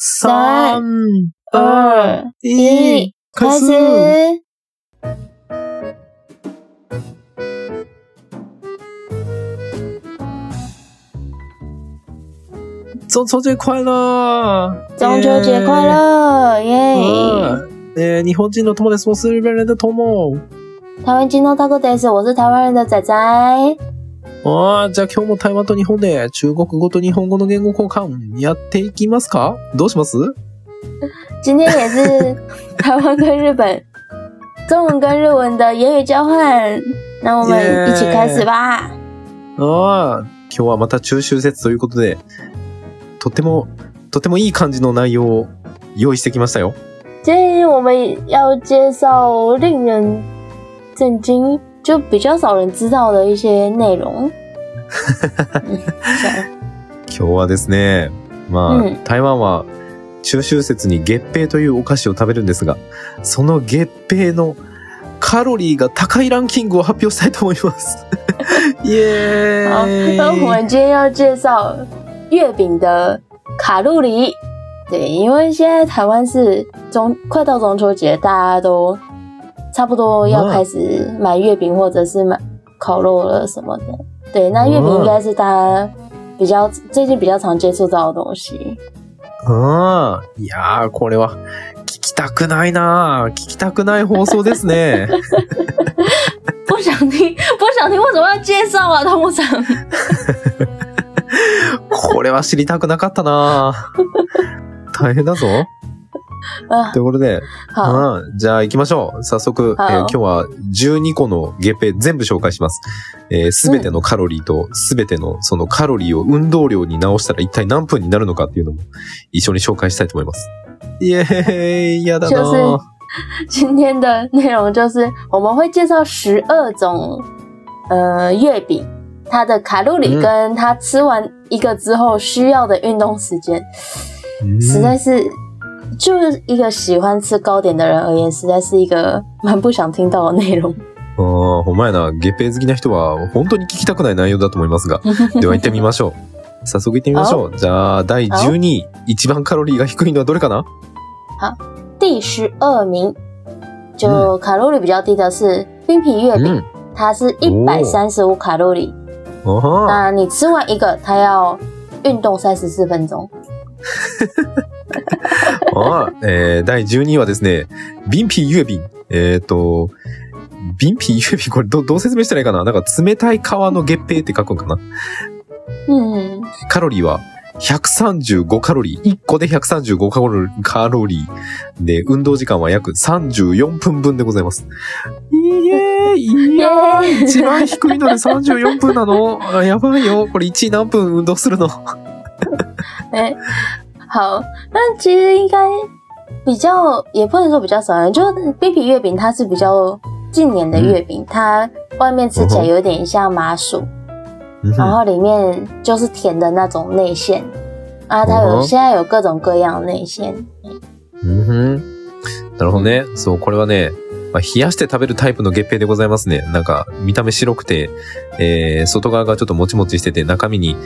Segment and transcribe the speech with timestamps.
[0.00, 0.82] 三、
[1.52, 3.66] 二、一，开始。
[13.08, 14.74] 中秋节快乐！
[14.96, 16.94] 中秋节快乐，耶！
[16.96, 19.06] 嗯えー日本人の友です。
[19.06, 20.34] 我是日本人的友。
[21.04, 23.14] 台湾金诺大哥 days，我是台湾人的仔仔。
[24.44, 29.56] あーじゃあ今日も台湾と日本で中国語と日本語の言語交換やっていきますか？
[29.76, 30.16] どうします？
[31.44, 32.36] 今天也是
[32.76, 33.82] 台湾跟日本
[34.68, 36.82] 中文跟日文的言语交换，
[37.22, 38.90] 那我们一起开始吧。
[39.58, 42.18] ああ、今日はまた中秋節ということで、
[43.20, 43.68] とても、
[44.10, 45.46] とてもいい感じの内容を
[45.94, 46.74] 用意してきましたよ。
[47.22, 47.94] 今天我们
[48.28, 50.20] 要介绍令人
[50.96, 54.30] 震惊，就比较少人知道的一些内容。
[57.08, 58.10] 今日はですね、
[58.50, 59.64] まあ、うん台湾は
[60.22, 62.76] 中秋節に月餅というお菓子を食べるんですが、
[63.22, 64.54] その月餅の
[65.18, 68.06] カロリーが高いランキングを発表したいと思います。
[68.84, 71.76] イエ好，ーイ那 我们今天要介绍
[72.30, 73.20] 月饼的
[73.58, 74.32] 卡路里。
[74.90, 78.98] 对，因为现在台湾是中快到中秋节，大家都
[79.74, 82.38] 差不多要开始买月饼或者是买
[82.78, 83.84] 烤肉了什么的。
[84.32, 85.88] 对，那月饼应该是大家
[86.38, 88.76] 比较最近比较常接触到的东西。
[89.44, 91.36] ああ、いやー、これは
[91.86, 95.08] 聞きたくないな聞きたくない放送ですね。
[96.66, 99.02] 不想听，不想听，为什么要介绍啊？
[99.04, 99.44] 通常
[101.90, 103.72] これは知りたくなかったな
[104.92, 105.46] 大変だぞ。
[106.68, 107.40] 啊ということで、
[108.36, 109.24] じゃあ行きましょう。
[109.24, 112.80] 早速、えはいー今日は12個の月餅全部紹介します。
[113.50, 118.78] す、べ、てのカロリーとすべてのそのカロリーを運動量に直したら一体何分になるのかっていうのも
[119.30, 120.48] 一緒に紹介したいと思います。
[121.00, 122.78] イエーイやだな就是
[123.48, 127.22] 今天的内容就是我们会介绍十二种
[127.90, 128.86] 呃月饼，
[129.28, 133.62] 它的卡路里嗯跟它吃完一个之后需要的运动时间，
[134.42, 135.22] うん实在是
[135.98, 140.74] 就是一个喜欢吃糕点的人而言，实在是一个蛮不想听到的内容。
[141.18, 142.10] ああ、ほんまやな。
[142.12, 145.00] 月餅好きな人は本当に聞きたくない内容だと思いますが。
[145.40, 146.66] では行ってみましょう。
[146.66, 147.56] 早速行ってみましょう。
[147.56, 148.86] じゃあ、第12位。
[149.06, 150.64] 一番カロリーが低いのはどれかな？
[151.98, 153.14] 第十二名，
[153.96, 156.64] 就卡路里比较低的是冰皮月饼，うん。
[156.94, 158.94] 它是一百三十五卡路里。
[159.44, 161.58] あは那你吃完一个，它要
[162.04, 163.28] 运动三十四分钟。
[165.74, 167.66] ああ、えー、第12位はですね、
[168.08, 168.84] ビンピーユエビン。
[169.10, 169.90] えっ、と、
[170.78, 172.64] ビンピエビン、これどどう説明したらいいかな？
[172.64, 174.78] なんか冷たい皮の月餅って書くんかな？
[175.88, 177.20] 嗯，カロリーは
[177.58, 179.02] 135カロリー。
[179.02, 181.84] 1個で135カロリーカロリー。
[181.84, 184.66] で、運動時間は約34分分でございます。
[185.30, 189.40] いえー、いやー、一番低いので34分なの？
[189.42, 190.28] あやばいよ。
[190.30, 191.68] これ1位何分運動するの？
[193.12, 193.36] 哎、
[194.12, 195.66] 好，那其实应该
[196.44, 199.98] 比较，也不能说比较少人，就是冰皮月饼，它是比较
[200.30, 201.68] 近年的月饼，它
[201.98, 203.82] 外面吃起来有点像麻薯，
[204.76, 207.42] 然后里面就是甜的那种内馅
[208.06, 210.34] 啊，它有、嗯哼现在有各种各样的内馅，
[211.24, 211.82] うんふん。
[212.58, 213.06] なるほどね。
[213.16, 213.90] そう、これはね、
[214.32, 216.42] まあ、冷やして食べるタイプの月餅でございますね。
[216.52, 217.88] なんか、見た目白くて、
[218.38, 220.76] えー、外側がちょっともちもちしてて、中身に、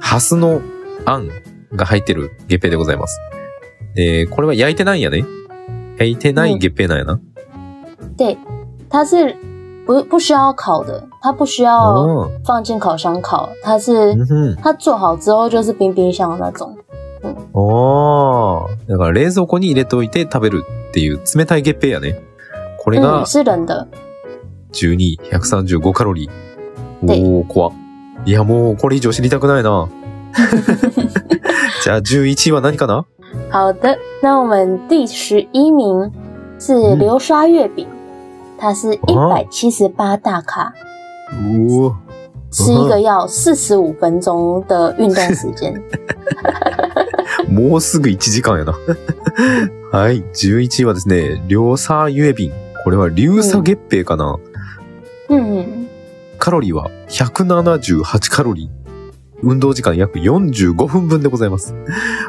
[0.00, 0.62] ハスの
[1.04, 1.28] あん
[1.76, 3.20] が入ってる月餅でございます。
[3.94, 5.24] で、これは焼いてないんやね。
[5.98, 7.20] 焼いてない月餅なんやな。
[8.16, 8.36] 对，
[8.90, 9.36] 它是
[9.86, 14.14] 不不需要烤的，它不需要哦放进烤箱烤，它是。
[14.62, 16.76] 它做好之后就是冰冰箱的那种。
[17.52, 18.76] ああ。
[18.88, 22.20] だから冷蔵庫に入れといて食べるっていう冷たい月餅やね。
[22.78, 23.86] これが嗯，是冷的。
[24.72, 27.06] 12、135カロリー。
[27.06, 27.72] でおー、怖っ
[28.24, 29.88] いや、もうこれ以上知りたくないな。
[31.82, 33.04] じゃあ11位は何かな？
[33.50, 36.10] 好的，那我们第十一名
[36.58, 37.86] 是嗯流沙月饼，
[38.58, 40.72] 它是一百七十八大卡，
[41.32, 41.94] おー。
[42.50, 45.74] 吃一个要四十五分钟的运动时间。
[47.50, 48.72] もうすぐ1時間やな。
[49.92, 50.22] はい。
[50.32, 52.52] 11位はですね、両サユエビン。
[52.84, 54.38] これは流砂月餅かな、
[55.28, 55.86] 嗯，
[56.38, 58.85] カロリーは178カロリー。
[59.42, 61.74] 運動時間約45分分でございます。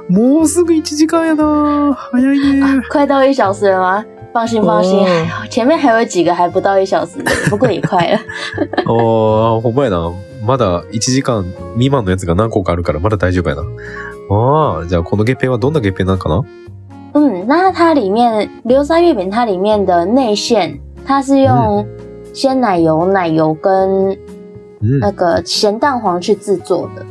[0.09, 2.61] もうすぐ1時間やな早いね。
[2.63, 4.05] 啊，快到一小时了吗？
[4.33, 5.05] 放心放心，
[5.49, 8.19] 前面还有几个还不到一小时的，不过也快了。
[8.85, 10.11] ああ、ほんまやな。
[10.45, 13.63] まだ1時間未満のやつが何個かあるからまだ大丈夫やな。
[14.29, 16.43] ああ、じゃあこの月餅はどんな月餅なのかな？
[17.13, 21.85] 嗯，那它里面流沙月饼，它里面的内馅，它是用
[22.33, 24.17] 鲜奶油、奶油跟うん。
[24.79, 27.05] 那个咸蛋黄去制作的。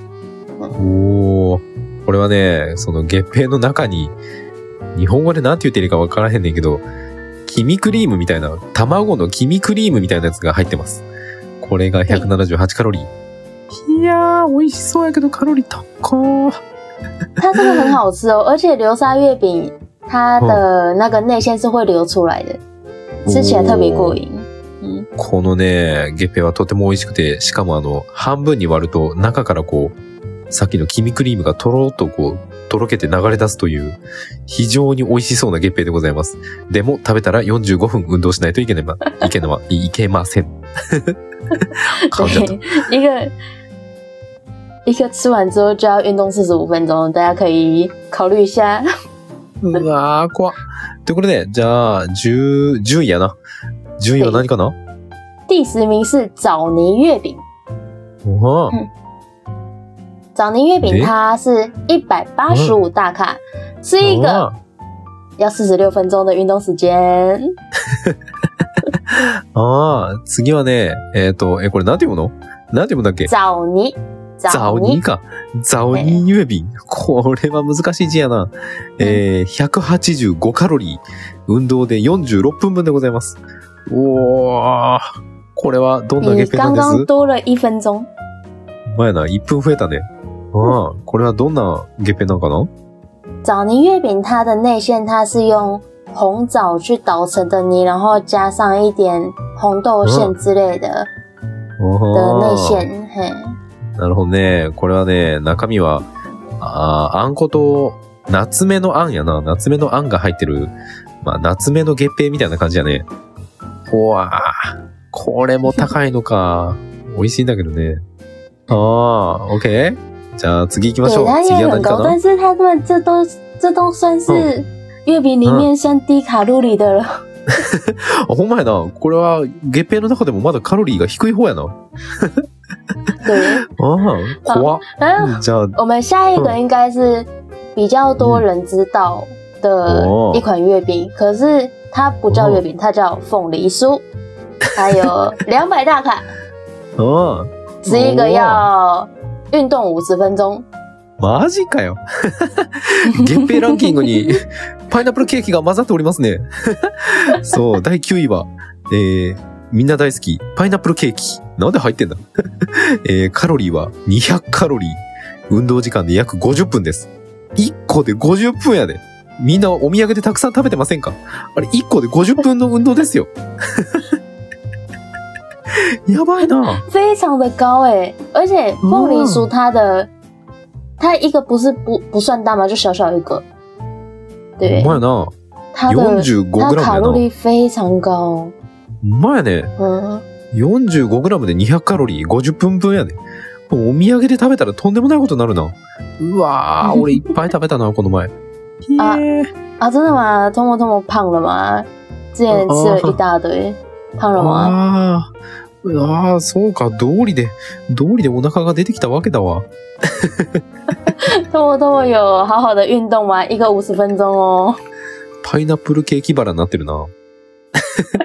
[0.61, 1.61] おー。
[2.05, 4.09] これはね、その月餅の中に、
[4.97, 6.81] 日本語でなんて言ってるかわからへんねんけど、
[7.47, 11.03] 黄身クリームみたいな、卵の黄身クリームみたいなやつが入ってます。
[11.61, 14.01] これが178カロリー。
[14.01, 15.67] いやー、美味しそうやけどカロリー
[16.01, 16.53] 高ー。
[17.37, 19.71] 它这个很好吃哦，而且流沙月饼
[20.09, 22.57] 它的那个内馅是会流出来的，
[23.31, 24.31] 吃起来特别过瘾。
[25.17, 33.99] 嗯，このね、月餅はとても美味しくて、しかもあの、半分に割ると中からこう、さっきの黄身クリームがとろっとこう、とろけて流れ出すという、
[34.47, 36.37] 非常に美味しそうな月餅でございます。
[36.71, 40.47] でも、食べたら45分運動しないといけないま、いけのは、 いけません。
[42.11, 42.53] 噛んじゃった。
[42.53, 42.61] 对，
[42.91, 43.31] 一个
[44.87, 48.83] 一个吃完之后就要运动四十五分钟，大家可以考虑一下。
[49.63, 50.55] うわー、怖っ。
[51.05, 53.35] ということで、じゃあ、10、10位やな。
[54.01, 54.73] 10位は何かな？
[55.49, 57.37] 第十名是枣泥月饼，
[58.27, 58.71] おは
[60.35, 61.05] 枣泥月饼诶？
[61.05, 63.37] 它是一百八十五大卡，
[63.83, 64.53] 是一个あ
[65.39, 67.41] 要四十六分钟的运动时间。
[69.55, 72.31] あー、次はね、えっ、と、え、これなんて読むの？
[72.73, 73.27] なんて読むんだっけ？
[73.27, 73.95] 枣泥，
[74.39, 75.21] ザオニーか。
[75.63, 76.67] ザオニー郵便。
[76.87, 78.51] これは難しい字やな。
[78.99, 80.99] えー、185カロリー。
[81.47, 83.39] 運動で46分分でございます。
[83.93, 84.99] おー。
[85.57, 87.07] これはどんな比月餅なん刚です？
[87.07, 88.05] 刚多了一分钟。
[88.99, 90.01] 前な、1分増えたね。
[90.53, 92.69] ああ、これはどんな月餅なんかな？
[93.43, 95.81] 枣泥月饼它的内馅它是用
[96.13, 99.21] 红枣去捣成的泥，然后加上一点
[99.59, 102.57] 红豆馅之类的、的内。
[102.57, 103.09] 馅。
[103.15, 103.33] 嘿，
[103.99, 104.71] なるほどね。
[104.77, 106.03] これはね、中身は、
[106.61, 107.95] あーあんこと、
[108.29, 109.41] 夏目のあんやな。
[109.41, 110.69] 夏目のあんが入ってる、
[111.25, 113.05] まあ、夏目の月餅みたいな感じやね。
[113.91, 114.96] ほわー。
[115.19, 116.77] これも高いのか。
[117.17, 118.03] 美味しいんだけどね。
[118.69, 119.97] ああ、オッケー
[120.37, 121.27] じゃあ次行きましょ对，う。
[121.27, 123.25] 它也次は很高，但是它们这都
[123.59, 124.63] 这都算是
[125.07, 127.03] 月饼里面算低卡路里的了。
[128.29, 128.91] あ、ほんまやな。
[129.01, 131.63] これは月餅の中でもまだカロリーが低い方やな。
[133.25, 133.97] 对，あ
[134.45, 134.81] あ、怖っ。
[134.99, 137.25] 然后じゃあ、我们下一个应该是
[137.75, 139.25] 比较多人知道
[139.63, 143.99] 的哦一款月饼，可是它不叫月饼，它叫凤梨酥，
[144.77, 146.23] 它有 两百大卡，
[146.99, 147.47] ああ、
[147.83, 149.09] 吃一个要
[149.53, 150.63] 运动五十分钟。
[151.19, 151.97] マジかよ。
[153.25, 154.29] 月餅ランキングに
[154.91, 156.41] パイナップルケーキが混ざっておりますね。
[157.43, 158.45] そう、第9位は、
[158.93, 159.37] えー、
[159.73, 161.41] みんな大好き、パイナップルケーキ。
[161.57, 162.17] なんで入ってんだ？
[163.09, 164.91] えー、カロリーは200カロリー。
[165.49, 167.09] 運動時間で約50分です。
[167.55, 169.01] 1個で50分やで。
[169.41, 171.13] みんなお土産でたくさん食べてませんか？
[171.57, 173.27] あれ、1個で50分の運動ですよ。
[176.07, 176.81] やばいな。
[176.91, 180.09] 非常的高哎、而且凤梨酥它的、
[180.99, 183.43] 它一个不是不不算大嘛，就小小一个，
[184.59, 185.27] 对ほんまやな。
[185.75, 186.83] 它的45它。
[186.83, 188.51] 卡路里非常高，
[189.03, 189.65] ほんまやね。
[189.79, 190.21] 嗯
[190.55, 193.15] ，45g で200カロリー、50分分やで。
[193.69, 195.69] お土産で食べたらとんでもないことになるな。
[196.21, 198.31] うわー、 俺いっぱい食べたな、この前。
[198.99, 199.47] あへー
[199.79, 200.51] 啊，真的吗？
[200.51, 201.85] 通么通么胖了吗？
[202.33, 203.75] 之前吃了一大堆，
[204.19, 205.25] 胖了吗？
[205.87, 207.49] あーうわー、そうか、道理で、
[207.91, 209.63] 道理でお腹が出てきたわけだわ。
[211.51, 213.47] 通么通么有好好的运动吗？
[213.47, 214.75] 一个五十分钟哦。
[215.43, 217.07] パイナップルケーキバラになってるな。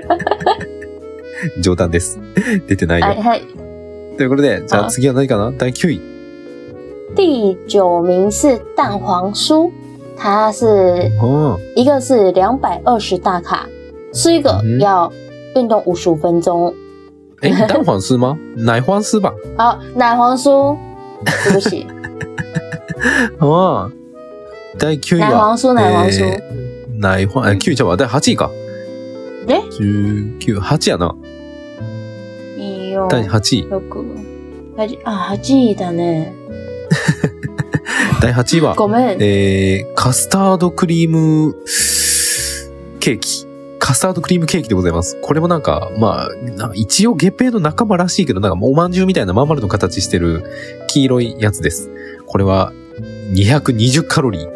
[1.61, 2.19] 冗談です。
[2.67, 3.07] 出てないよ。
[3.07, 3.41] 哎嘿，
[4.17, 5.55] ということで、じゃああ次は何かな？
[5.57, 6.01] 第9位。
[7.15, 9.71] 第九名是蛋黄酥，
[10.17, 13.67] 它是あ一个是两百二十大卡，
[14.13, 15.11] 吃一个嗯要
[15.55, 16.73] 运动五十五分钟。
[17.41, 18.37] ーえ、蛋黄丝吗？
[18.55, 19.33] 奶黄丝吧？
[19.57, 20.77] 好，奶黄酥，
[21.43, 21.87] 对不起，
[23.39, 23.91] ああ。
[24.77, 25.29] 第9位は。
[25.29, 26.25] 奶黄酥，奶黄酥。
[26.25, 26.61] えー
[27.01, 27.97] ないほ、え、9位ちゃうわ。
[27.97, 28.51] 第8位か。
[29.47, 31.15] え ?19、8やな。
[32.59, 33.07] いいよ。
[33.09, 33.69] 第8位。
[33.71, 34.05] よく。
[35.03, 36.31] あ、8位だね。
[38.21, 39.17] 第8位は、ごめん。
[39.19, 41.55] えー、カスタードクリーム
[42.99, 43.47] ケーキ。
[43.83, 45.17] カスタードクリームケーキでございます。
[45.21, 50.43] これもなんか、まあ、な一応月餅の仲間らしいけど、なんかおまんじゅうみたいなまん丸の形してる
[50.87, 51.89] 黄色いやつです。
[52.27, 52.71] これは
[53.33, 54.47] 220カロリー、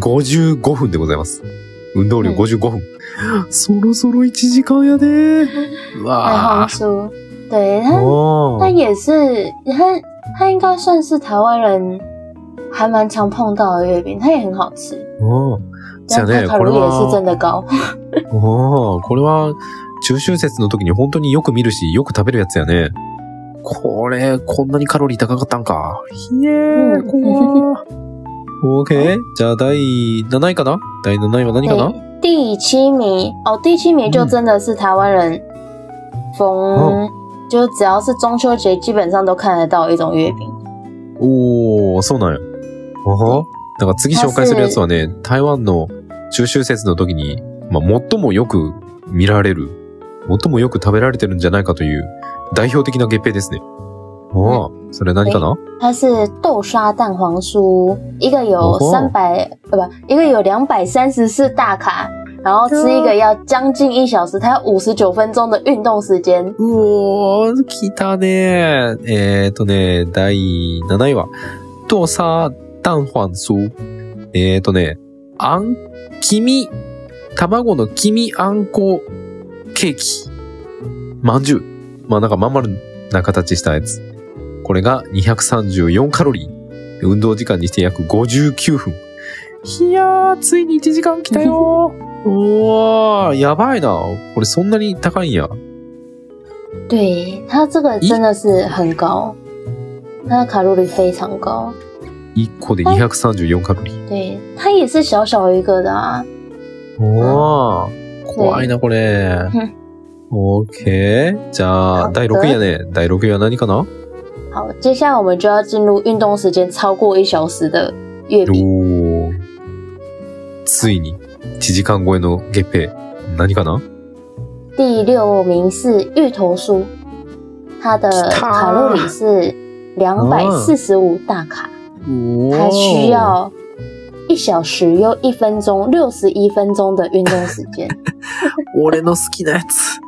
[0.00, 1.42] 55分でございます。
[1.94, 2.82] 運動量うん55分。
[3.48, 5.46] そろそろ1時間やでー。
[6.00, 6.76] う奶わー。
[6.76, 7.10] 黄酥，
[7.48, 9.12] 对它，哦它也是
[9.64, 10.02] 它
[10.36, 12.00] 它应该算是台湾人
[12.72, 15.60] 还蛮常碰到的月饼，它也很好吃，おー
[16.06, 16.48] そうやね。
[16.48, 17.64] これ路里也是真は、的高。
[18.32, 19.52] おーこれは、
[20.02, 22.90] 中秋節の時に本当によく見るし、よく食べるやつやね。
[23.62, 26.00] これ、こんなにカロリー高かったんか。
[26.12, 28.04] ひえー、うん怖ー。
[28.64, 29.18] OK？
[29.36, 30.78] じゃあ、第7位かな？
[31.04, 31.92] 第7位は何かな？
[32.20, 35.40] 对，第七名哦，第七名就真的是台湾人
[36.38, 37.08] 逢，哦
[37.50, 40.50] 就只要是中秋节，基本上都看得到一种月饼。
[41.20, 42.38] おー、そうなんや。
[43.04, 43.44] おは
[43.78, 45.88] だから次紹介するやつはね、台湾の
[46.30, 48.72] 中秋節の時に、まあ、最もよく
[49.08, 49.68] 見られる、
[50.28, 52.04] 最もよく食べられてるんじゃないかという
[52.54, 53.60] 代表的な月餅ですね。
[54.32, 55.56] おー、それ何かな？
[55.80, 56.06] 它是
[56.42, 62.08] 豆沙蛋黄酥，一个有三百、呃不，一个有两百三十四大卡，
[62.42, 66.44] 然后吃一个要将近一小时，它要五十九分钟的运动时间。
[66.58, 68.96] うおー、来たね。
[69.06, 71.26] えーっとね、第7位は、
[71.88, 72.50] 豆沙
[72.84, 73.72] 蛋黄酥。
[74.34, 74.98] えーとね、
[75.38, 75.74] あん、
[76.20, 76.68] 黄身、
[77.34, 79.00] 卵の黄身あんこ
[79.74, 80.28] ケーキ。
[81.22, 81.62] まんじゅう。
[82.08, 82.68] まあなんかまん丸
[83.10, 84.02] な形したやつ。
[84.64, 86.50] これが234カロリー。
[87.02, 88.92] 運動時間にして約59分。
[89.88, 92.28] いやー、ついに1時間来たよー。
[92.28, 93.88] おー、やばいな。
[94.34, 95.48] これそんなに高いんや。
[96.88, 99.34] 对，它这个真的是很高，
[100.28, 101.72] 它的卡路里非常高。
[102.36, 104.08] 1個で234カロリー。
[104.08, 106.24] 对，它也是小小一个的啊。
[106.98, 109.72] おー、怖いな、これうん。
[110.30, 111.50] オーケー。
[111.52, 112.78] じゃあ、第6位やね。
[112.92, 113.86] 第6位は何かな？
[114.52, 117.92] 好，接下来我们就要进入运动时间超过一小时的
[118.28, 119.32] 月饼。
[120.64, 121.14] ついに、
[121.58, 122.90] 1時間超えの月餅。
[123.36, 123.80] 何かな？
[124.76, 126.82] 第六名是芋头酥，
[127.80, 129.54] 它的它卡路里是
[129.96, 131.68] 两百四十五大卡，
[132.08, 133.50] お它需要
[134.28, 137.88] 一小时又一分钟，六十一分钟的运动时间。
[138.82, 140.00] 俺の好きなやつ。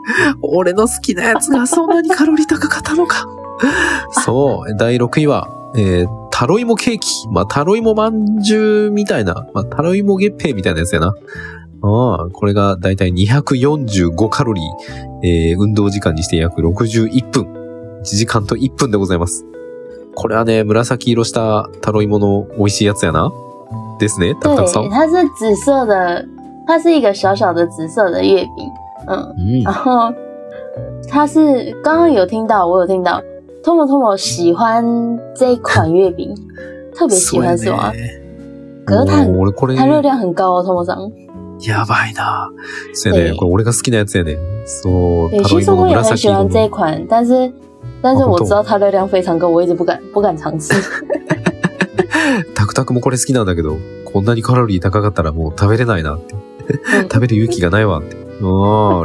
[0.42, 3.26] 俺の好きなやつがそんなにカロリー高かったのか。
[4.24, 4.74] そう。
[4.76, 7.08] 第6位は、えー、タロイモケーキ。
[7.30, 9.46] まあ、タロイモまんじゅうみたいな。
[9.52, 11.14] まあ、タロイモ月餅みたいなやつやな。
[11.82, 14.64] ああ、これがだいたい245カロリー。
[15.22, 17.44] えー、運動時間にして約61分。
[18.00, 19.44] 1時間と1分でございます。
[20.16, 23.30] これはね、紫色したタロイモの美味しいやつやな。
[24.00, 24.34] ですね。
[24.40, 24.90] たくたくさ对，ん。
[24.90, 26.24] 它是紫色的，
[26.66, 28.70] 它是一个小小的紫色的月饼，
[29.06, 30.12] 嗯，うん然后
[31.08, 33.22] 它是刚刚有听到，我有听到
[33.62, 34.84] ，Tomo Tomo 喜欢
[35.34, 36.34] 这一款月饼，
[36.96, 37.92] 特别喜欢是吗？
[38.84, 39.24] 可是它
[39.76, 41.12] 它热量很高哦，Tomo さん。
[41.60, 42.50] やばいな。
[42.92, 43.30] そうやね。
[43.30, 44.36] 对これ俺が好きなやつやね。
[44.66, 46.70] そう、对，タロイモの其实我也很喜欢这一の。
[46.70, 47.50] 款，但是
[48.02, 50.72] 但是我知道它热量非常高，我一直不敢不敢尝试。
[52.54, 56.34] タクタクもこれ好きなんだけど、こんなにカロリー高かったらもう食べれないなって。
[56.34, 56.46] 嗯
[57.02, 58.16] 食べる勇気がないわって。
[58.16, 58.46] ああ、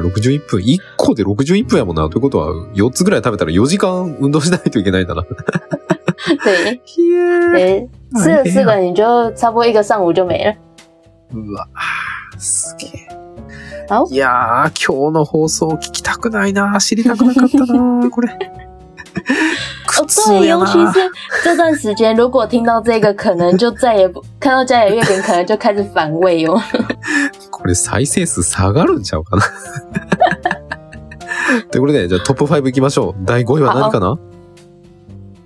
[0.01, 0.62] 61分。
[0.62, 2.10] 1個で61分やもんな。
[2.10, 5.24] ということは、4つぐらい食べたら4時間運動しないといけないんだな。
[6.43, 6.81] 对。
[7.53, 10.55] 对，吃了四个你就差不多一个上午就没了。
[11.33, 11.67] うわ、
[12.39, 13.07] すげえ。
[13.88, 16.79] 好いやー、今日の放送聞きたくないな。
[16.79, 18.10] 知りたくなかったな。
[18.10, 18.29] これ。
[19.85, 20.47] 苦哦，对。
[20.47, 20.99] 尤其是
[21.43, 26.59] 这段时间，如果听到这个，可能就再也不看到家里的月饼，可能就开始反胃哦。
[27.51, 29.43] これ再生数下がるんちゃうかな？
[31.69, 33.15] ということで、じゃあトップ5行きましょう。
[33.25, 34.17] 第5位は何かな？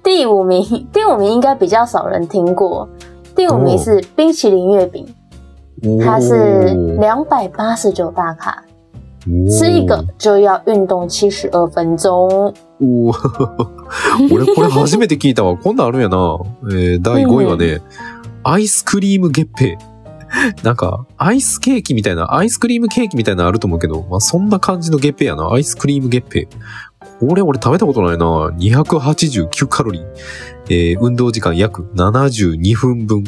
[0.03, 2.87] 第五名，第五名应该比较少人听过。
[3.35, 5.07] 第五名是冰淇淋月饼，
[6.03, 6.65] 它是
[6.99, 8.63] 两百八十九大卡，
[9.49, 12.53] 吃一个就要运动七十二分钟。
[12.81, 13.67] おー
[14.33, 15.57] 俺これ初めて聞いたわ。
[15.57, 16.17] こんなんあるんやな。
[16.71, 17.81] えー第5位はね、
[18.43, 19.77] アイスクリーム月餅。
[20.63, 25.49] なんか、アイスケーキみたいな、アイスクリームケーキみたいなのあると思うけど、まあそんな感じの月餅やな。
[25.51, 26.47] アイスクリーム月餅。
[27.19, 28.25] これ俺食べたことないな。
[28.25, 30.05] 289カロリー。
[30.69, 33.23] えー運動時間約72分分。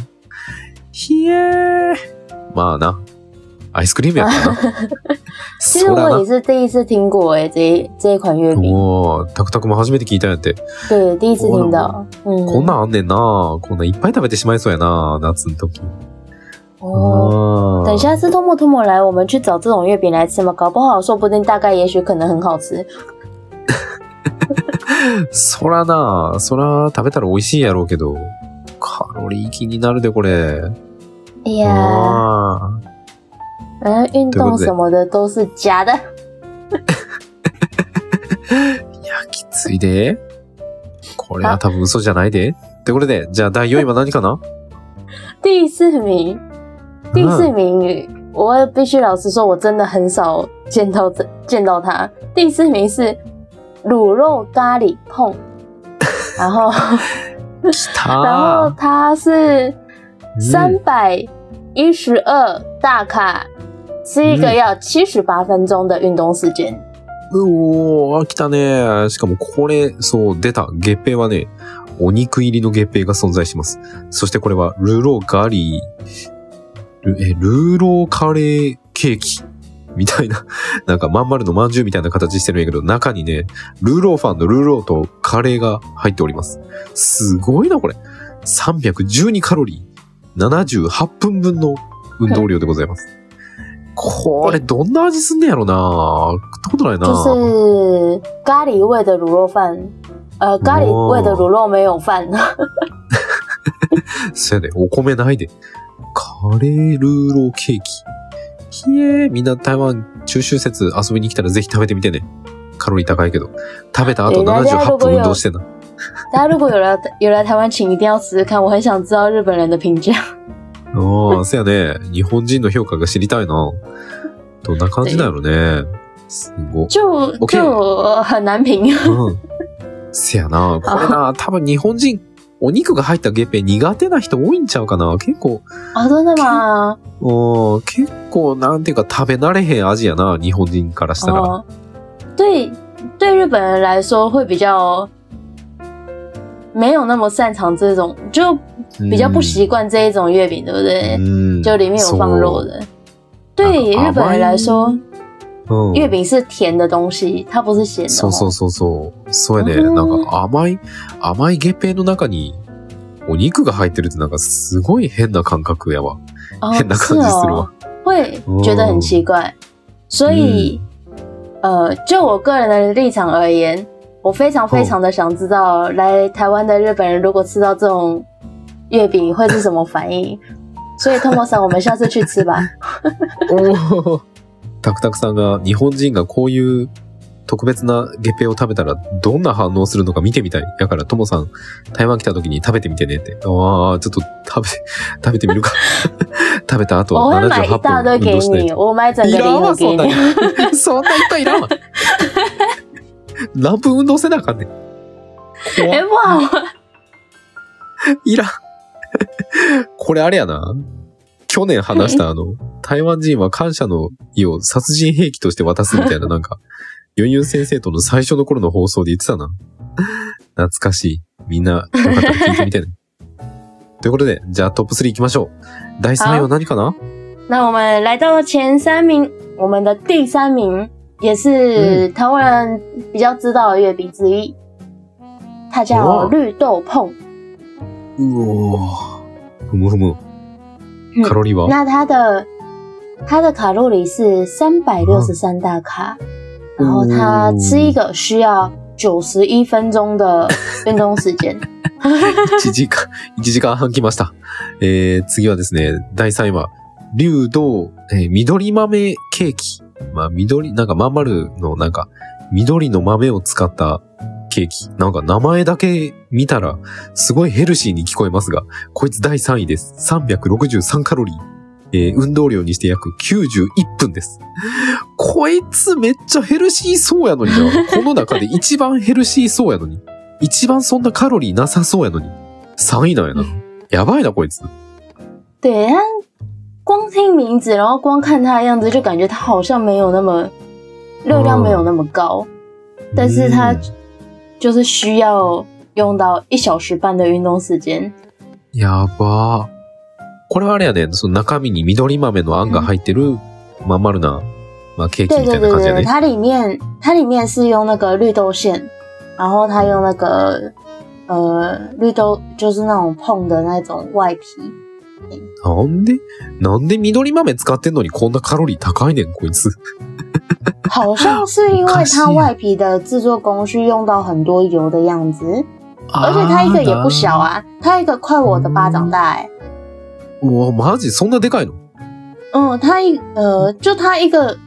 [0.92, 1.96] ひえー。
[2.56, 3.00] まあな。
[3.78, 4.58] アイスクリームやったな。
[5.60, 6.26] 其实我也。
[6.26, 10.56] 是第一次听过诶，这一这一款月饼，おー、タクタクも初めて聞いたんやって。
[10.90, 12.04] 对，第一次听到。
[12.26, 15.82] 嗯，こんなんあんねんなこんなんいっぱい食べてしまいそうやな夏の時。
[16.82, 17.84] 哦。
[17.86, 22.84] あー等下次托莫托莫来，我们去找这种月饼来吃嘛，搞不好，说不定，大概，也许，可能很好吃。
[25.32, 28.18] そらなそら食べたら美味しいやろうけど、
[28.80, 30.72] カロリー気になるで、これ。
[31.46, 32.87] 哎呀，あ
[33.81, 35.93] 反正运动什么的都是假的。
[38.49, 40.19] ーいや、きつ ついで。
[41.17, 42.51] これは多分嘘じゃないで。
[42.51, 44.41] ってことで、じゃあ第4位は何かな
[45.43, 46.39] 第四名，
[47.13, 52.09] 第四名，我必须老实说，我真的很少见到这见到它。
[52.35, 53.17] 第四名是
[53.85, 55.35] 卤肉咖喱碰，
[56.39, 59.73] 然后来 た然后它是
[60.41, 61.25] 三百
[61.75, 63.47] 一十二大卡，
[64.08, 66.74] 是一个要七十八分钟的运动时间。
[67.34, 69.10] うおー、来たね。
[69.10, 70.70] しかもこれ、そう、出た。
[70.72, 71.50] 月餅はね、
[72.00, 73.82] お肉入りの月餅が存在します。
[74.10, 79.44] そしてこれは、ルーローガリー、ルえ、ルーローカレーケーキ。
[79.98, 80.46] みたいな、
[80.88, 83.46] なんかまん丸のまんじゅうみたいな形してるんやけど、中にね、
[83.82, 86.62] ルーローファンのルーローとカレーが入っております。
[86.94, 87.98] すごいな、これ。
[88.46, 90.48] 312カロリー。
[90.50, 91.76] 78分分の
[92.22, 93.27] 運動量でございます。
[94.00, 97.24] これ、どんな味すんねやろな食ったことないな就是
[98.46, 99.90] 咖喱味的卤肉饭，
[100.40, 102.30] 呃，咖喱味的卤肉没有饭。
[104.36, 105.50] そやで、お米ないで。
[106.14, 107.82] カレールーローケーキ。
[108.70, 112.24] ひえー、みんな台湾中秋節遊びに来たらぜひ食べてみてね。
[112.78, 113.50] カロリー高いけど。
[113.96, 115.62] 食べた後え大家78分運動してんな。
[116.32, 120.14] 大家如果有来有来台湾，请一定要吃吃看，我很想知道日本人的评价。
[120.94, 121.96] ああ、そやね。
[122.12, 123.72] 日本人の評価が知りたいな。
[124.64, 125.86] どんな感じなのね。
[126.28, 126.88] すご。
[126.88, 129.28] 就就很難評。
[129.28, 129.40] うん。
[130.12, 130.80] せやな。
[130.84, 132.20] これな、多分日本人、
[132.60, 135.16] お肉が入った月餅苦手な人多いんちゃうかな。
[135.18, 135.62] 結構、
[135.94, 136.98] 啊，真的吗？
[137.22, 140.38] うん、結構なんていうか食べ慣れへん味やな。
[140.42, 141.42] 日本人からしたら。
[141.44, 141.64] 哦，
[142.36, 142.72] 对
[143.20, 145.08] 对日本人来说会比较
[146.78, 148.56] 没有那么擅长这种，就
[149.00, 151.18] 比较不习惯这一种月饼，对不对？
[151.18, 151.64] うん。
[151.64, 152.80] 就里面有放肉的。
[153.56, 154.96] 对啊日本人来说，
[155.70, 155.94] うん。
[155.96, 158.16] 月饼是甜的东西，它不是咸的、哦。
[158.16, 159.32] そうそうそうそう。
[159.32, 159.82] そうやね。
[159.82, 160.80] うんなんか甘い、
[161.20, 162.54] 甘い月餅の中に
[163.28, 166.18] お肉が入ってるってなんかすごい変な感覚やわ。
[166.62, 167.72] 哦変な是感じするわ
[168.06, 169.54] 哦。，会觉得很奇怪。
[170.10, 170.80] 所以，
[171.62, 173.86] 呃，就我个人的立场而言，
[174.28, 178.22] 我非常非常的想知道，来台湾的日本人如果吃到这种
[178.90, 180.38] 月饼会是什么反应。
[181.00, 182.60] 所以，托莫桑，我们下次去吃吧。
[183.50, 183.56] お
[184.16, 184.22] お。
[184.82, 186.90] タクタクさんが日本人がこういう
[187.46, 190.64] 特別な月餅を食べたらどんな反応するのか見てみたい。
[190.78, 191.48] だからともさん
[191.94, 193.34] 台湾来た時に食べてみてねって。
[193.36, 194.70] ああ、ちょっと食べ、
[195.24, 195.72] 食べてみるか。
[196.70, 198.74] 食べた後我会买一78大堆给分運動して你，。
[198.74, 200.76] 我买整个礼いらんわ、盒给そんなに你。
[200.76, 201.70] そんないっぱいいらんわ。
[203.56, 204.68] 何分運動せなあかんねん。
[204.68, 206.50] 怖哎、っ不好玩。
[208.26, 208.48] いらん。
[209.98, 210.76] これあれやな。
[211.48, 216.60] 去年話したあの、台湾人は感謝の意を殺人兵器として渡すみたいななんか、
[217.16, 219.50] ユンユン先生との最初の頃の放送で言ってたな。
[220.52, 221.22] 懐かしい。
[221.48, 222.88] みんな、よかったら聞いてみてね。
[224.02, 226.02] ということで、じゃあトップ3行きましょう。
[226.02, 226.94] 第3位は何かな？
[227.50, 230.90] 那我们来到前三名，我们的第三名？
[231.20, 234.54] 也是台湾人比较知道的月饼之一，
[235.72, 237.12] 它叫哇绿豆碰。
[238.20, 240.16] うおーふむふむ。
[241.16, 242.46] 嗯カロリーは那它的
[243.26, 246.16] 它的卡路里是三百六十三大卡，
[246.78, 250.48] 然后它吃一个需要九十一分钟的
[250.86, 251.60] 运动时间。
[252.00, 254.32] 1時間、1時間半来ました。
[254.80, 256.68] えー、次はですね、第3位は、
[257.16, 259.82] 竜道、えー緑豆ケーキ。
[260.14, 262.08] まあ、緑、なんかまん丸の、なんか、
[262.52, 264.02] 緑の豆を使った
[264.50, 264.90] ケーキ。
[264.98, 266.78] なんか名前だけ見たら、
[267.14, 269.94] すごいヘルシーに聞こえますが、こいつ第3位です。
[270.14, 271.36] 363カロリー。
[271.94, 274.40] えー運動量にして約91分です。
[275.16, 277.86] こいつめっちゃヘルシーそうやのにな。
[277.86, 280.02] この中で一番ヘルシーそうやのに。
[280.42, 282.30] 一番そんなカロリーなさそうやのに。
[282.78, 283.46] 3位なんやな。
[283.90, 284.62] やばいな、こいつ。
[285.62, 286.00] 对，它
[286.87, 290.49] 光听名字，然后光看它的样子，就感觉它好像没有那么
[291.25, 292.47] 热量没有那么高，
[293.15, 293.79] 但是它うん
[294.59, 295.65] 就是需要
[295.95, 298.13] 用到一小时半的运动时间。
[298.73, 299.67] やばー。
[300.49, 303.39] これはあれやね、その中身に緑豆のあんが入ってる、
[303.87, 304.41] まん丸な、
[304.97, 306.05] まあ、ケーキ对みた对对对，いな感じやね。
[306.05, 308.83] 它里面它里面是用那个绿豆馅，
[309.39, 310.73] 然后它用那个
[311.27, 314.41] 呃绿豆就是那种碰的那种外皮。
[315.64, 316.20] なんで？
[316.60, 319.70] なんで緑豆使ってんのにこんなカロリー高いねん、こいつ。
[320.90, 325.46] 好像是因为它外皮的制作工序用到很多油的样子，
[326.14, 327.58] 而且它一个也不小啊。
[327.58, 329.50] 啊，它一个快我的巴掌大哎、
[330.42, 331.12] うわ、マジ？
[331.12, 331.74] そんなでかいの？
[332.54, 334.58] 嗯，它一呃，就它一个，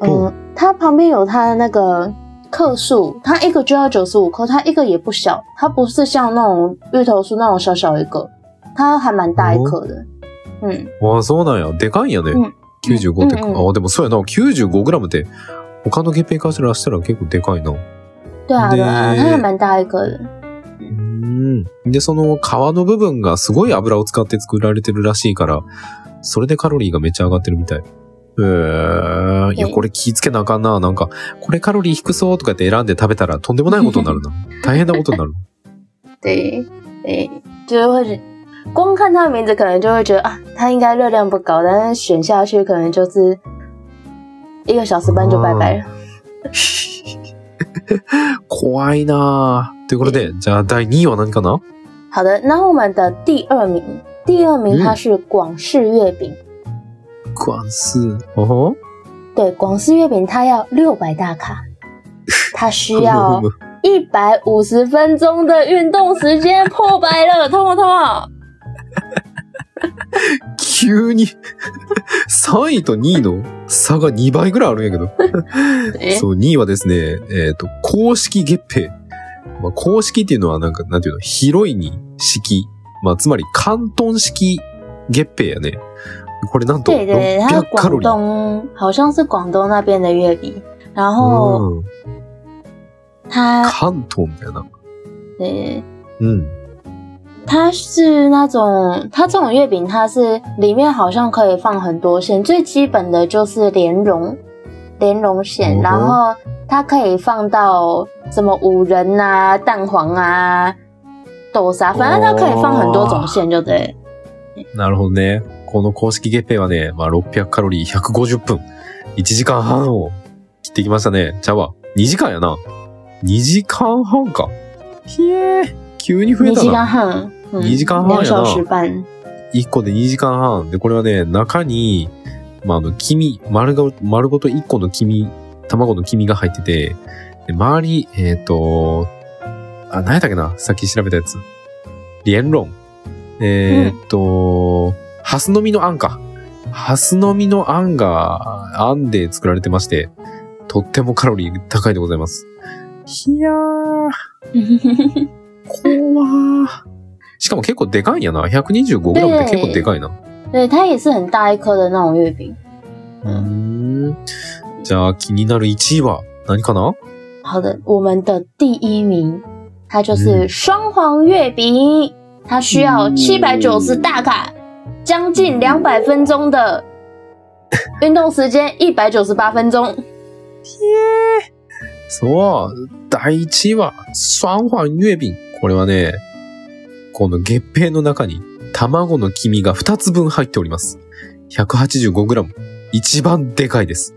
[0.00, 0.32] 嗯、哦。
[0.54, 2.12] 它旁边有它的那个
[2.50, 8.28] 克数，它一个就要九十五克，它一个也不小，它不是像那种芋头酥那种小小一个，
[8.76, 10.06] 它还蛮大一颗的。
[10.62, 11.72] 嗯，ああ、そうなんや。
[11.72, 12.32] でかいんやね。
[12.32, 12.54] うん
[12.84, 14.18] 95って、うんうんああ、でもそうやな。
[14.18, 15.24] 95グラムって、
[15.84, 17.72] 他の月餅からしたら結構でかいな。
[18.48, 20.18] 对啊，对啊，还蛮大一颗的。
[20.80, 21.64] うん。
[21.86, 22.40] で、その皮
[22.74, 25.60] の部分がすごい油を使って作られてるらしいから、
[26.22, 27.82] それでカロリーがめっちゃ上がってるみたい。
[28.38, 30.80] えー、いや、はいこれ気ぃつけなあかんな。
[30.80, 31.08] なんか、
[31.40, 34.32] これカロリー低そうとかって選んで食べたらとんでもないことになるな。
[34.64, 35.32] 大変なことになる。
[36.20, 36.66] 对
[37.04, 37.30] 对，
[37.68, 38.31] 就是会觉
[38.73, 43.37] 光看它的名字，可能就会觉得啊，它应该热量不高，但是选下去可能就是
[44.65, 45.83] 一个小时半就拜拜了。
[48.47, 49.87] 怖いなぁ。
[49.87, 51.61] ということで、じゃあ第2位は何かな
[52.11, 53.81] 好的，那我们的第二名，
[54.25, 56.33] 第二名嗯它是广式月饼。
[57.33, 58.17] 関数。
[58.35, 58.75] おほ
[59.35, 61.59] 对，广式月饼它要六百大卡，
[62.53, 63.41] 它需要
[63.83, 67.85] 一百五十分钟的运动时间，破百了，痛不痛？
[70.58, 71.26] 急に、
[72.28, 75.10] 3位と2位の差が2倍ぐらいあるんやけど。
[76.00, 78.90] 诶そう、2位はですね、えっ、と、公式月餅。
[79.62, 82.66] まあ、公式っていうのはなんか、なんていうの、広いに式。
[83.04, 84.60] まあ、つまり、関東式
[85.10, 85.78] 月餅やね。
[86.50, 88.10] これなんと对对，它是600カロ广リー。
[88.10, 90.60] 东，好像是广东那边的月饼，
[90.94, 91.84] 然后うん。
[93.30, 94.64] 它関東だよな。
[95.38, 95.82] 对。
[96.20, 96.61] うん。
[97.46, 104.36] 它是那种，它这种月饼，它是里面好像可以放很多馅，最基本的就是莲蓉，
[104.98, 106.34] 莲蓉馅，嗯哼然后
[106.66, 110.74] 它可以放到什么五仁啊、蛋黄啊、
[111.52, 113.94] 豆沙，反正它可以放很多种馅，就对。
[114.76, 115.42] なるほどね。
[115.66, 118.60] この公式月餅はね、まあ、600カロリー150分。
[119.16, 120.10] 1時間半を
[120.62, 121.38] 切ってきましたね。
[121.42, 121.70] ちゃうわ。
[121.96, 122.56] 2時間やな。
[123.24, 124.48] 2時間半か。
[125.06, 125.74] ひえー。
[125.98, 126.72] 急に増えたな。
[126.72, 129.04] 干汉，嗯，你鸡干汉两呀小时半
[129.52, 130.70] ，1個で2時間半。
[130.70, 132.08] で、これはね、中に、
[132.64, 135.28] まあ、あの、黄身、丸ご丸ごと1個の黄身、
[135.68, 136.96] 卵の黄身が入ってて、
[137.46, 139.08] で周り、えっ、と、
[139.90, 140.54] あ、何やったっけな？
[140.56, 141.36] さっき調べたやつ。
[142.24, 142.68] 蓮蓉。
[143.40, 146.20] えっ、と、ハスの実のあんか。
[146.70, 150.08] ハスの実のあんが、あんで作られてまして、
[150.68, 152.46] とってもカロリー高いでございます。
[153.26, 154.10] いやー、
[155.68, 157.01] 怖ー。
[157.42, 158.46] しかも結構でかいんやな。
[158.46, 160.12] 125g って結構でかいな。
[160.52, 162.54] 对，它也是很大一颗的那种月饼。
[163.24, 164.16] うーん。
[164.84, 166.94] じゃあ気になる1位は何かな？
[167.42, 169.42] 好的，我们的第一名，
[169.88, 172.14] 它就嗯是双黄月饼，
[172.46, 174.46] 它需要七百九十大卡，
[175.02, 176.84] 将近两百分钟的
[178.02, 179.92] 运动时间，一百九十八分钟。
[182.08, 182.88] そう。
[183.10, 185.34] 第1位は、双黄月餅。
[185.60, 186.12] これはね、
[187.12, 188.40] この月餅の中に
[188.72, 190.98] 卵の黄身が2つ分入っております。
[191.50, 192.46] 185g。
[192.92, 194.14] 一番でかいです。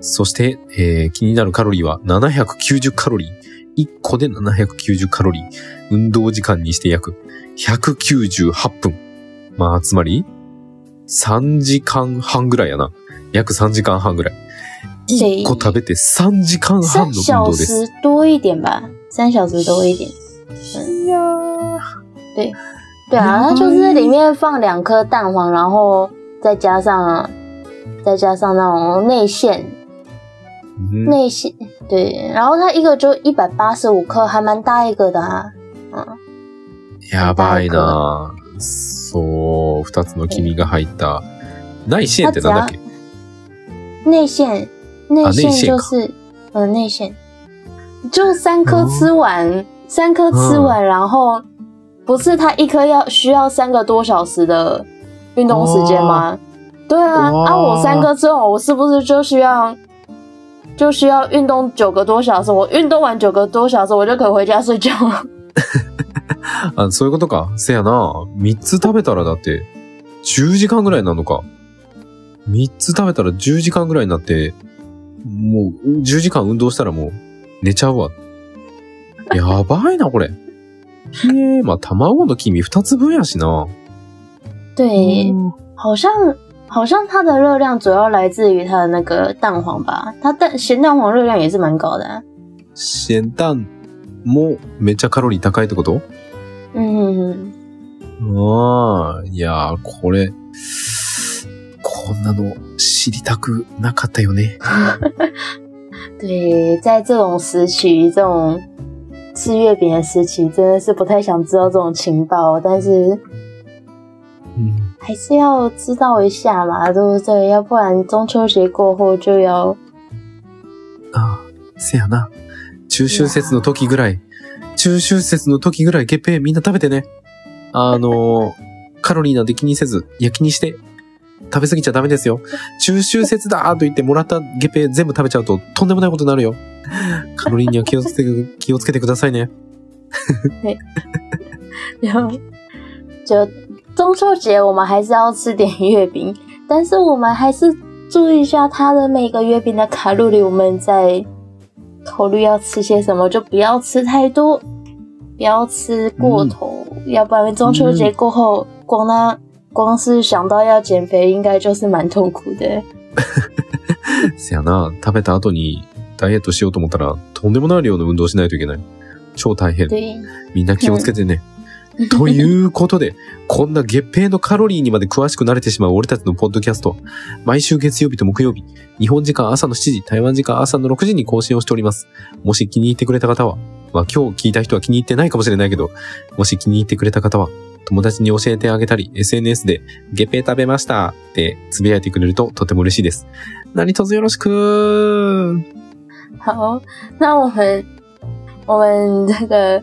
[0.00, 3.84] そして、えー気になるカロリーは790カロリー。
[3.84, 5.42] 1個で790カロリー。
[5.90, 7.14] 運動時間にして約
[7.56, 8.94] 198分。
[9.56, 10.24] まあ、つまり、
[11.08, 12.90] 3時間半ぐらいやな。
[13.32, 14.34] 約3時間半ぐらい。
[15.08, 17.86] 1個食べて3時間半の運動です。
[17.86, 20.08] 时多一点吧，三小时多一点。
[20.08, 22.53] いやー
[23.09, 26.09] 对啊，它就是里面放两颗蛋黄，然后
[26.41, 27.29] 再加上
[28.03, 29.63] 再加上那种内馅，
[30.91, 31.53] うん内馅
[31.87, 35.45] 对，然后它一个就一百八十五克，还蛮大一个的啊。
[35.93, 36.05] 嗯，
[37.13, 41.21] やばいなぁそう、二つの黄身が入った。
[41.87, 42.79] 内馅ってなんだっけ
[44.09, 44.67] 内馅
[45.07, 46.11] 内馅内馅就是
[46.53, 47.13] 呃内馅，
[48.11, 51.43] 就三颗吃完，三颗吃完，然后
[52.04, 54.84] 不是它一颗要需要三个多小时的
[55.36, 56.38] 运动时间吗？
[56.88, 59.76] 对啊，哇啊我三颗吃完，我是不是就需要
[60.76, 62.50] 就需要运动九个多小时？
[62.50, 65.22] 我运动完九个多小时，我就可以回家睡觉了。
[66.74, 67.50] あ、そういうことか。
[67.56, 68.26] せやな。
[68.36, 69.62] 三つ食べたらだって、
[70.24, 71.42] 10時間ぐらいなのか。
[72.46, 74.52] 三つ食べたら10時間ぐらいになって、
[75.24, 77.12] もう、10時間運動したらもう、
[77.62, 78.10] 寝ちゃうわ。
[79.34, 80.30] やばいな、これ。
[81.12, 83.66] へえ、まあ、卵の黄身二つ分やしな。
[84.76, 85.34] 对，
[85.74, 86.10] 好像
[86.68, 92.22] 好像它的热量主要来自于它的那个蛋黄吧，它蛋咸蛋黄热量也是蛮高的、啊。
[92.74, 93.66] 咸蛋
[94.24, 96.00] もめっちゃカロリー高いってこと？
[96.74, 97.52] 嗯，
[98.36, 100.30] ああ、いやー、これ、
[101.82, 104.56] こんなの知りたくなかったよね。
[106.20, 108.60] 对，在这种时期，这种
[109.40, 114.76] 吃月饼的时期，真的是不太想知道这种情报，但是うん。
[114.98, 117.48] 还是要知道一下嘛，对不对？
[117.48, 119.74] 要不然中秋节过后就要
[121.14, 121.38] ああ、
[121.78, 122.28] せやな。
[122.90, 124.20] 中秋節の時ぐらい、
[124.76, 127.04] 中秋節の時ぐらい月餅みんな食べてね。
[127.72, 128.54] あの、
[129.00, 130.76] カロリーなんて気にせず、焼きにして、
[131.50, 132.42] 食べ過ぎちゃダメですよ。
[132.82, 136.54] 中秋節だと言ってもらった月餅全部食べちゃうととんでもないことになるよ。
[137.36, 139.50] カロリーには気をつけて、気をつけてくださいね。
[142.02, 142.30] 然后
[143.24, 143.48] 就
[143.94, 146.34] 中秋节我们还是要吃点月饼，
[146.68, 147.74] 但是我们还是
[148.10, 151.24] 注意一下它的每个月饼的卡路里，我们在
[152.04, 154.58] 考虑要吃些什么，就不要吃太多，
[155.36, 159.38] 不要吃过头，要不然中秋节过后，光那
[159.72, 162.82] 光是想到要减肥，应该就是蛮痛苦的。
[164.36, 165.82] せやな、食べた後に
[166.20, 168.80] ダイエットしようと思ったら、とんでもない量の運動しないといけない。
[169.36, 169.88] 超大変。
[169.88, 170.16] 对，
[170.54, 171.40] みんな気をつけてね。
[172.10, 173.14] ということで、
[173.46, 176.96] こんな月餅のカロリーにまで詳しくなれてしまう俺たちのポッドキャスト、
[177.44, 178.64] 毎週月曜日と木曜日、
[178.98, 182.06] 日本時間朝の7時、台湾時間朝の6時に更新をしております。
[182.42, 183.56] もし気に入ってくれた方は、
[183.92, 185.90] まあ今日聞いた人は気に入ってないかもしれないけど、
[186.38, 187.48] もし気に入ってくれた方は、
[187.86, 189.82] 友達に教えてあげたり、SNS で、
[190.14, 193.26] 月餅食べましたってつぶやいてくれるととても嬉しいです。
[193.74, 195.60] 何卒よろしく
[196.38, 196.80] 好，
[197.18, 197.84] 那我们
[198.66, 199.82] 我们这个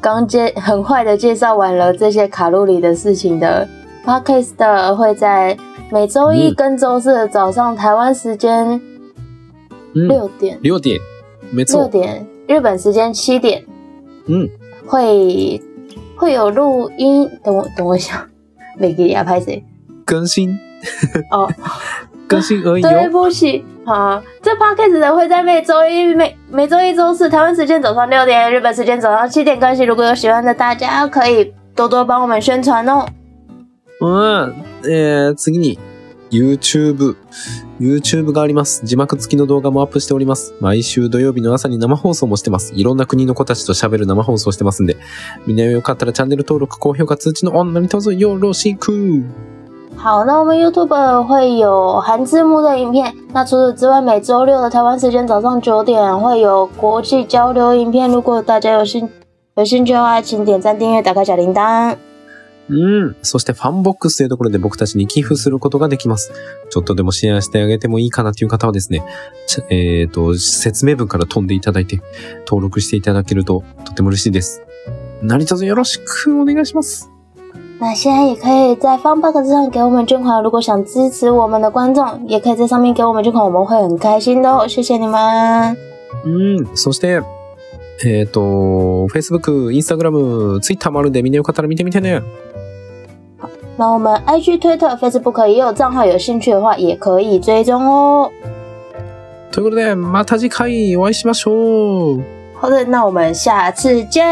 [0.00, 3.68] 刚介很快的介绍完了这些卡路里的事情的
[4.04, 5.56] podcast 会在
[5.90, 8.80] 每周一嗯跟周四的早上台湾时间
[9.92, 10.58] 六点。
[10.62, 11.00] 六点，
[11.50, 11.80] 没错。
[11.82, 12.00] 六错。
[12.00, 13.64] 点日本时间七点
[14.26, 14.48] 嗯。
[14.86, 15.60] 会
[16.16, 17.28] 会有录音。
[17.42, 18.28] 等我等我一下，
[18.78, 19.64] 没给亚拍谁？
[20.04, 20.56] 更新。
[21.30, 21.50] 哦，
[22.26, 23.10] 更新而已对哦。
[23.10, 29.86] 不起，好，这 podcast 的会在每周一、每每周一、周四，台湾时间早上六点，日本时间早上七点更新。
[29.86, 33.06] 如果有喜欢的，大家可以多多帮我们宣传哦。
[34.00, 34.54] うん。
[34.88, 35.78] えー、次に、
[36.30, 37.16] YouTube。
[37.78, 38.86] YouTube があります。
[38.86, 40.54] 字幕付きの動画もアップしております。
[40.60, 42.72] 毎週土曜日の朝に生放送もしてます。
[42.74, 44.96] いろんな国の子たちと喋る生放送してますんで、
[45.46, 49.24] みんなよかったらチャンネル登録、高評価、通知のオン何卒よろしく。
[50.06, 53.12] 好，那我们 YouTube 会有含字幕的影片。
[53.32, 58.08] 那除此之外，每周六的台湾时间早上九点会有国际交流影片。
[58.08, 59.08] 如果大家有兴
[59.56, 61.96] 有兴趣的话，请点赞、订阅、打开小铃铛。
[62.68, 63.16] うん。
[63.22, 66.30] そしてファンボックスというところで僕たちに寄付することができます。
[66.70, 69.02] ちょっとでもシェアしてあげてもいいかなという方はですね、
[69.70, 72.00] えっ、と、説明文から飛んでいただいて、
[72.46, 74.62] 登録していただけるととても嬉しいです。
[75.20, 77.10] 何卒よろしくお願いします。
[77.78, 80.42] 那现在也可以在 Fanbox 上给我们捐款。
[80.42, 84.66] 如果想支持我们的观众，也可以在上面给我们捐款，我们会很开心的哦。
[84.66, 85.76] 谢谢你们。
[86.24, 86.66] うん。
[86.74, 87.22] そして、
[88.02, 92.22] えっ、と、Facebook、Instagram、Twitter もあるんでみんなよかったら見てみてね。
[93.76, 98.30] 那我们 IG、推特、Facebook 也有账号，有兴趣的话也可以追踪哦。
[99.52, 102.35] ということで、また次回お会いしましょう。
[102.55, 104.23] 好的，那我们下次见，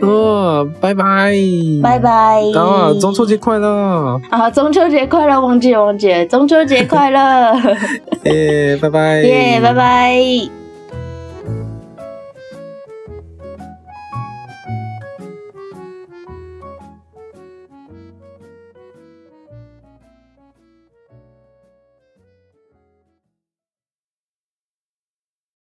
[0.00, 1.80] うん、バイバイ。
[1.82, 1.98] 拜。
[1.98, 2.40] 拜。
[2.54, 4.20] あー、中秋節快乐。
[4.30, 5.40] 啊，中秋节快乐！
[5.40, 7.52] 忘记了忘记了，中秋节快乐！
[8.22, 9.22] えー、バイバイ。
[9.26, 10.55] 耶，拜拜。